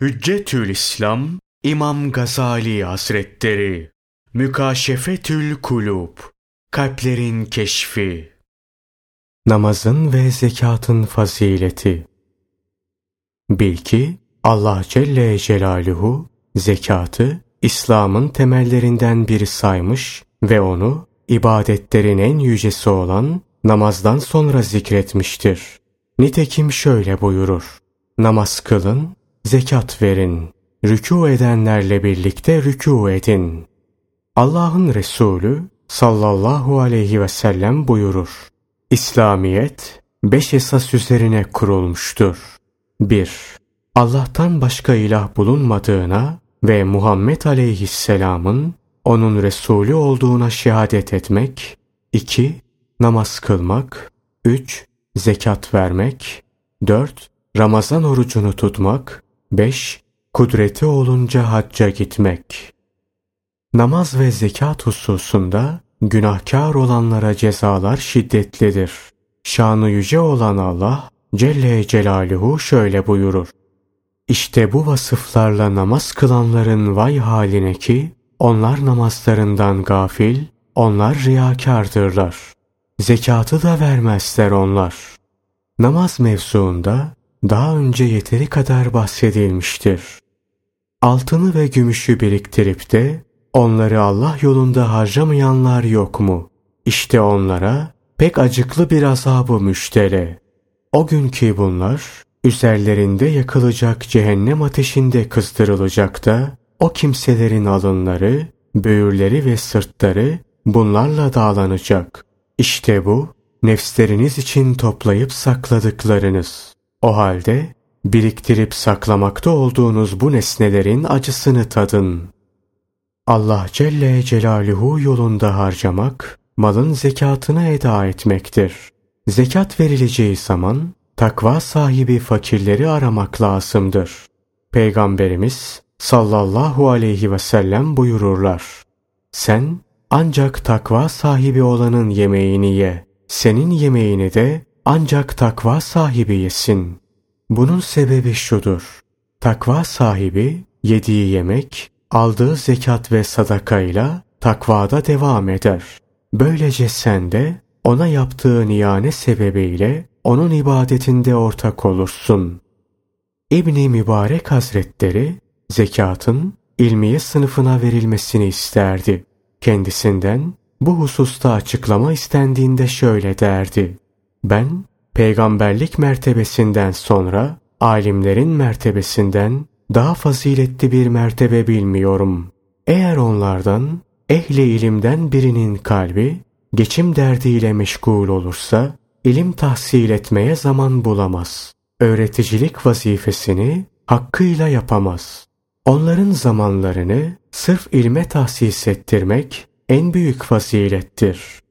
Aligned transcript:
Hüccetül 0.00 0.68
İslam 0.68 1.28
İmam 1.62 2.12
Gazali 2.12 2.84
Hazretleri 2.84 3.90
Mükaşefetül 4.34 5.54
Kulub 5.54 6.18
Kalplerin 6.70 7.44
Keşfi 7.44 8.32
Namazın 9.46 10.12
ve 10.12 10.30
zekatın 10.30 11.02
fazileti 11.02 12.06
Bil 13.50 13.76
ki 13.76 14.18
Allah 14.42 14.82
Celle 14.88 15.38
Celaluhu 15.38 16.28
zekatı 16.56 17.44
İslam'ın 17.62 18.28
temellerinden 18.28 19.28
biri 19.28 19.46
saymış 19.46 20.24
ve 20.42 20.60
onu 20.60 21.06
ibadetlerin 21.28 22.18
en 22.18 22.38
yücesi 22.38 22.90
olan 22.90 23.40
namazdan 23.64 24.18
sonra 24.18 24.62
zikretmiştir. 24.62 25.60
Nitekim 26.18 26.72
şöyle 26.72 27.20
buyurur. 27.20 27.78
Namaz 28.18 28.60
kılın, 28.60 29.15
zekat 29.46 30.02
verin. 30.02 30.48
Rükû 30.84 31.30
edenlerle 31.30 32.04
birlikte 32.04 32.58
rükû 32.58 33.12
edin. 33.12 33.66
Allah'ın 34.36 34.94
Resulü 34.94 35.62
sallallahu 35.88 36.80
aleyhi 36.80 37.20
ve 37.20 37.28
sellem 37.28 37.88
buyurur. 37.88 38.48
İslamiyet 38.90 40.02
beş 40.24 40.54
esas 40.54 40.94
üzerine 40.94 41.44
kurulmuştur. 41.44 42.36
1. 43.00 43.30
Allah'tan 43.94 44.60
başka 44.60 44.94
ilah 44.94 45.36
bulunmadığına 45.36 46.38
ve 46.64 46.84
Muhammed 46.84 47.42
aleyhisselamın 47.42 48.74
onun 49.04 49.42
Resulü 49.42 49.94
olduğuna 49.94 50.50
şehadet 50.50 51.14
etmek. 51.14 51.78
2. 52.12 52.54
Namaz 53.00 53.40
kılmak. 53.40 54.12
3. 54.44 54.86
Zekat 55.16 55.74
vermek. 55.74 56.42
4. 56.86 57.30
Ramazan 57.56 58.04
orucunu 58.04 58.52
tutmak. 58.52 59.25
5. 59.52 60.00
Kudreti 60.32 60.86
olunca 60.86 61.52
hacca 61.52 61.88
gitmek. 61.88 62.72
Namaz 63.74 64.18
ve 64.18 64.30
zekat 64.30 64.86
hususunda 64.86 65.80
günahkar 66.02 66.74
olanlara 66.74 67.36
cezalar 67.36 67.96
şiddetlidir. 67.96 68.92
Şanı 69.44 69.90
yüce 69.90 70.20
olan 70.20 70.56
Allah 70.56 71.10
Celle 71.34 71.86
Celaluhu 71.86 72.58
şöyle 72.58 73.06
buyurur. 73.06 73.48
İşte 74.28 74.72
bu 74.72 74.86
vasıflarla 74.86 75.74
namaz 75.74 76.12
kılanların 76.12 76.96
vay 76.96 77.18
haline 77.18 77.74
ki 77.74 78.12
onlar 78.38 78.86
namazlarından 78.86 79.82
gafil, 79.82 80.44
onlar 80.74 81.16
riyakardırlar. 81.16 82.36
Zekatı 83.00 83.62
da 83.62 83.80
vermezler 83.80 84.50
onlar. 84.50 84.94
Namaz 85.78 86.20
mevzuunda 86.20 87.15
daha 87.50 87.76
önce 87.76 88.04
yeteri 88.04 88.46
kadar 88.46 88.94
bahsedilmiştir. 88.94 90.00
Altını 91.02 91.54
ve 91.54 91.66
gümüşü 91.66 92.20
biriktirip 92.20 92.92
de 92.92 93.24
onları 93.52 94.00
Allah 94.00 94.36
yolunda 94.40 94.92
harcamayanlar 94.92 95.84
yok 95.84 96.20
mu? 96.20 96.50
İşte 96.86 97.20
onlara 97.20 97.92
pek 98.18 98.38
acıklı 98.38 98.90
bir 98.90 99.02
azabı 99.02 99.60
müştere. 99.60 100.38
O 100.92 101.06
günkü 101.06 101.56
bunlar 101.56 102.02
üzerlerinde 102.44 103.26
yakılacak 103.26 104.08
cehennem 104.08 104.62
ateşinde 104.62 105.28
kızdırılacak 105.28 106.26
da 106.26 106.58
o 106.80 106.92
kimselerin 106.92 107.64
alınları, 107.64 108.46
böğürleri 108.74 109.44
ve 109.44 109.56
sırtları 109.56 110.38
bunlarla 110.66 111.34
dağlanacak. 111.34 112.24
İşte 112.58 113.04
bu 113.04 113.28
nefsleriniz 113.62 114.38
için 114.38 114.74
toplayıp 114.74 115.32
sakladıklarınız. 115.32 116.75
O 117.06 117.16
halde 117.16 117.74
biriktirip 118.04 118.74
saklamakta 118.74 119.50
olduğunuz 119.50 120.20
bu 120.20 120.32
nesnelerin 120.32 121.04
acısını 121.04 121.68
tadın. 121.68 122.22
Allah 123.26 123.66
Celle 123.72 124.22
Celaluhu 124.22 125.00
yolunda 125.00 125.58
harcamak, 125.58 126.38
malın 126.56 126.92
zekatını 126.92 127.66
eda 127.66 128.06
etmektir. 128.06 128.72
Zekat 129.28 129.80
verileceği 129.80 130.36
zaman 130.36 130.94
takva 131.16 131.60
sahibi 131.60 132.18
fakirleri 132.18 132.88
aramak 132.88 133.42
lazımdır. 133.42 134.12
Peygamberimiz 134.72 135.82
sallallahu 135.98 136.90
aleyhi 136.90 137.32
ve 137.32 137.38
sellem 137.38 137.96
buyururlar. 137.96 138.62
Sen 139.32 139.80
ancak 140.10 140.64
takva 140.64 141.08
sahibi 141.08 141.62
olanın 141.62 142.10
yemeğini 142.10 142.74
ye. 142.74 143.06
Senin 143.28 143.70
yemeğini 143.70 144.34
de 144.34 144.66
ancak 144.86 145.36
takva 145.36 145.80
sahibi 145.80 146.36
yesin. 146.36 147.00
Bunun 147.50 147.80
sebebi 147.80 148.34
şudur. 148.34 149.00
Takva 149.40 149.84
sahibi 149.84 150.64
yediği 150.82 151.30
yemek, 151.30 151.90
aldığı 152.10 152.56
zekat 152.56 153.12
ve 153.12 153.24
sadakayla 153.24 154.22
takvada 154.40 155.04
devam 155.04 155.48
eder. 155.48 155.82
Böylece 156.34 156.88
sen 156.88 157.32
de 157.32 157.60
ona 157.84 158.06
yaptığı 158.06 158.68
niyane 158.68 159.12
sebebiyle 159.12 160.08
onun 160.24 160.50
ibadetinde 160.50 161.34
ortak 161.36 161.84
olursun. 161.84 162.60
İbni 163.50 163.88
Mübarek 163.88 164.50
Hazretleri 164.50 165.36
zekatın 165.70 166.54
ilmiye 166.78 167.18
sınıfına 167.18 167.82
verilmesini 167.82 168.46
isterdi. 168.46 169.24
Kendisinden 169.60 170.54
bu 170.80 170.90
hususta 170.90 171.52
açıklama 171.52 172.12
istendiğinde 172.12 172.86
şöyle 172.86 173.38
derdi. 173.38 173.98
Ben 174.50 174.84
peygamberlik 175.14 175.98
mertebesinden 175.98 176.90
sonra 176.90 177.58
alimlerin 177.80 178.48
mertebesinden 178.48 179.66
daha 179.94 180.14
faziletli 180.14 180.92
bir 180.92 181.06
mertebe 181.06 181.66
bilmiyorum. 181.66 182.52
Eğer 182.86 183.16
onlardan 183.16 184.00
ehli 184.28 184.62
ilimden 184.62 185.32
birinin 185.32 185.76
kalbi 185.76 186.40
geçim 186.74 187.16
derdiyle 187.16 187.72
meşgul 187.72 188.28
olursa 188.28 188.96
ilim 189.24 189.52
tahsil 189.52 190.10
etmeye 190.10 190.56
zaman 190.56 191.04
bulamaz. 191.04 191.74
Öğreticilik 192.00 192.86
vazifesini 192.86 193.84
hakkıyla 194.06 194.68
yapamaz. 194.68 195.46
Onların 195.84 196.30
zamanlarını 196.30 197.36
sırf 197.50 197.88
ilme 197.92 198.24
tahsis 198.24 198.88
ettirmek 198.88 199.66
en 199.88 200.14
büyük 200.14 200.42
fazilettir. 200.42 201.65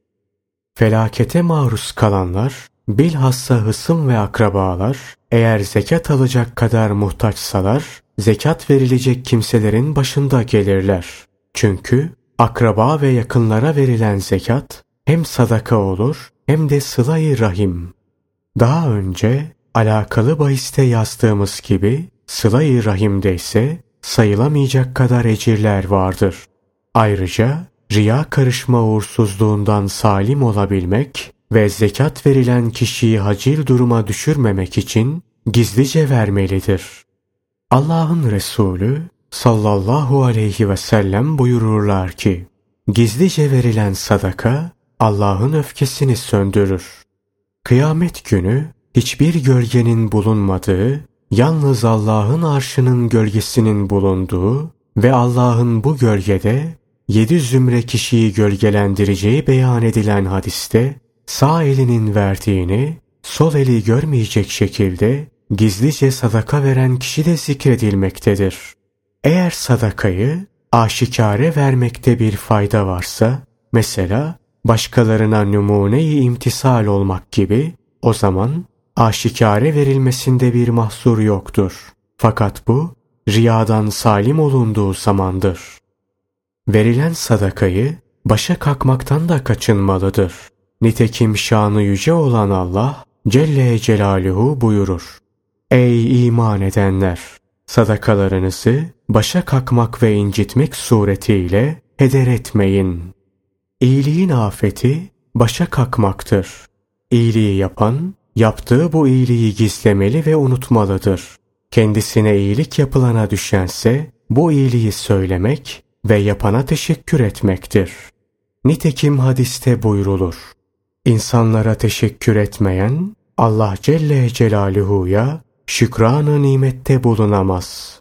Felakete 0.78 1.41
maruz 1.41 1.91
kalanlar, 1.91 2.68
bilhassa 2.88 3.56
hısım 3.56 4.08
ve 4.08 4.18
akrabalar, 4.18 4.97
eğer 5.31 5.59
zekat 5.59 6.12
alacak 6.12 6.56
kadar 6.56 6.90
muhtaçsalar, 6.90 7.84
zekat 8.19 8.69
verilecek 8.69 9.25
kimselerin 9.25 9.96
başında 9.96 10.44
gelirler. 10.44 11.06
Çünkü 11.53 12.09
akraba 12.38 13.02
ve 13.02 13.08
yakınlara 13.08 13.75
verilen 13.75 14.18
zekat 14.18 14.84
hem 15.06 15.25
sadaka 15.25 15.75
olur 15.78 16.30
hem 16.46 16.69
de 16.69 16.81
sıla 16.81 17.18
rahim. 17.18 17.94
Daha 18.59 18.90
önce 18.90 19.52
alakalı 19.74 20.40
bahiste 20.40 20.81
yazdığımız 20.81 21.62
gibi 21.62 22.06
sıla-i 22.28 22.86
rahimde 22.86 23.36
ise 23.36 23.78
sayılamayacak 24.02 24.96
kadar 24.96 25.25
ecirler 25.25 25.86
vardır. 25.86 26.36
Ayrıca 26.94 27.68
riya 27.91 28.25
karışma 28.29 28.84
uğursuzluğundan 28.84 29.88
salim 29.88 30.44
olabilmek 30.44 31.34
ve 31.51 31.69
zekat 31.69 32.25
verilen 32.25 32.69
kişiyi 32.69 33.19
hacil 33.19 33.66
duruma 33.66 34.07
düşürmemek 34.07 34.78
için 34.78 35.23
gizlice 35.51 36.09
vermelidir. 36.09 37.06
Allah'ın 37.72 38.31
Resulü 38.31 39.01
sallallahu 39.31 40.24
aleyhi 40.24 40.69
ve 40.69 40.78
sellem 40.78 41.38
buyururlar 41.38 42.12
ki, 42.12 42.47
gizlice 42.88 43.51
verilen 43.51 43.94
sadaka 43.94 44.72
Allah'ın 45.00 45.53
öfkesini 45.53 46.16
söndürür. 46.16 47.03
Kıyamet 47.63 48.29
günü 48.29 48.66
hiçbir 48.95 49.44
gölgenin 49.44 50.12
bulunmadığı, 50.12 51.06
yalnız 51.31 51.85
Allah'ın 51.85 52.41
arşının 52.41 53.09
gölgesinin 53.09 53.90
bulunduğu 53.90 54.71
ve 54.98 55.13
Allah'ın 55.13 55.83
bu 55.83 55.98
gölgede 55.98 56.75
yedi 57.07 57.40
zümre 57.40 57.81
kişiyi 57.81 58.34
gölgelendireceği 58.34 59.48
beyan 59.48 59.81
edilen 59.81 60.25
hadiste 60.25 60.96
sağ 61.25 61.63
elinin 61.63 62.16
verdiğini 62.16 62.98
sol 63.24 63.56
eli 63.56 63.84
görmeyecek 63.84 64.50
şekilde 64.50 65.28
gizlice 65.56 66.12
sadaka 66.12 66.63
veren 66.63 66.98
kişi 66.98 67.25
de 67.25 67.38
zikredilmektedir. 67.38 68.57
Eğer 69.24 69.52
sadakayı 69.52 70.46
aşikare 70.72 71.56
vermekte 71.56 72.19
bir 72.19 72.31
fayda 72.31 72.88
varsa, 72.88 73.42
mesela 73.74 74.38
başkalarına 74.66 75.44
numune-i 75.44 76.19
imtisal 76.19 76.86
olmak 76.86 77.31
gibi, 77.31 77.74
o 78.01 78.13
zaman 78.13 78.66
aşikare 78.96 79.75
verilmesinde 79.75 80.54
bir 80.54 80.69
mahsur 80.69 81.19
yoktur. 81.19 81.94
Fakat 82.18 82.68
bu, 82.68 82.96
riyadan 83.30 83.90
salim 83.90 84.40
olunduğu 84.40 84.94
zamandır. 84.94 85.60
Verilen 86.67 87.13
sadakayı 87.13 87.95
başa 88.25 88.59
kalkmaktan 88.59 89.29
da 89.29 89.44
kaçınmalıdır. 89.44 90.33
Nitekim 90.81 91.38
şanı 91.38 91.81
yüce 91.81 92.13
olan 92.13 92.50
Allah 92.50 93.03
Celle 93.27 93.79
Celaluhu 93.79 94.62
buyurur. 94.62 95.17
Ey 95.71 96.27
iman 96.27 96.62
edenler! 96.62 97.19
Sadakalarınızı 97.65 98.85
başa 99.09 99.45
kakmak 99.45 100.03
ve 100.03 100.13
incitmek 100.13 100.75
suretiyle 100.75 101.81
heder 101.97 102.27
etmeyin. 102.27 103.03
İyiliğin 103.81 104.29
afeti 104.29 105.12
başa 105.35 105.65
kakmaktır. 105.65 106.47
İyiliği 107.12 107.57
yapan, 107.57 108.13
yaptığı 108.35 108.94
bu 108.94 109.07
iyiliği 109.07 109.56
gizlemeli 109.56 110.25
ve 110.25 110.35
unutmalıdır. 110.35 111.35
Kendisine 111.71 112.38
iyilik 112.38 112.79
yapılana 112.79 113.29
düşense, 113.29 114.12
bu 114.29 114.51
iyiliği 114.51 114.91
söylemek 114.91 115.85
ve 116.06 116.16
yapana 116.16 116.66
teşekkür 116.66 117.19
etmektir. 117.19 117.92
Nitekim 118.66 119.19
hadiste 119.19 119.84
buyrulur. 119.84 120.36
İnsanlara 121.06 121.75
teşekkür 121.75 122.36
etmeyen, 122.36 123.16
Allah 123.38 123.75
Celle 123.81 124.30
Celaluhu'ya 124.30 125.42
şükranı 125.68 126.42
nimette 126.42 127.04
bulunamaz. 127.04 128.00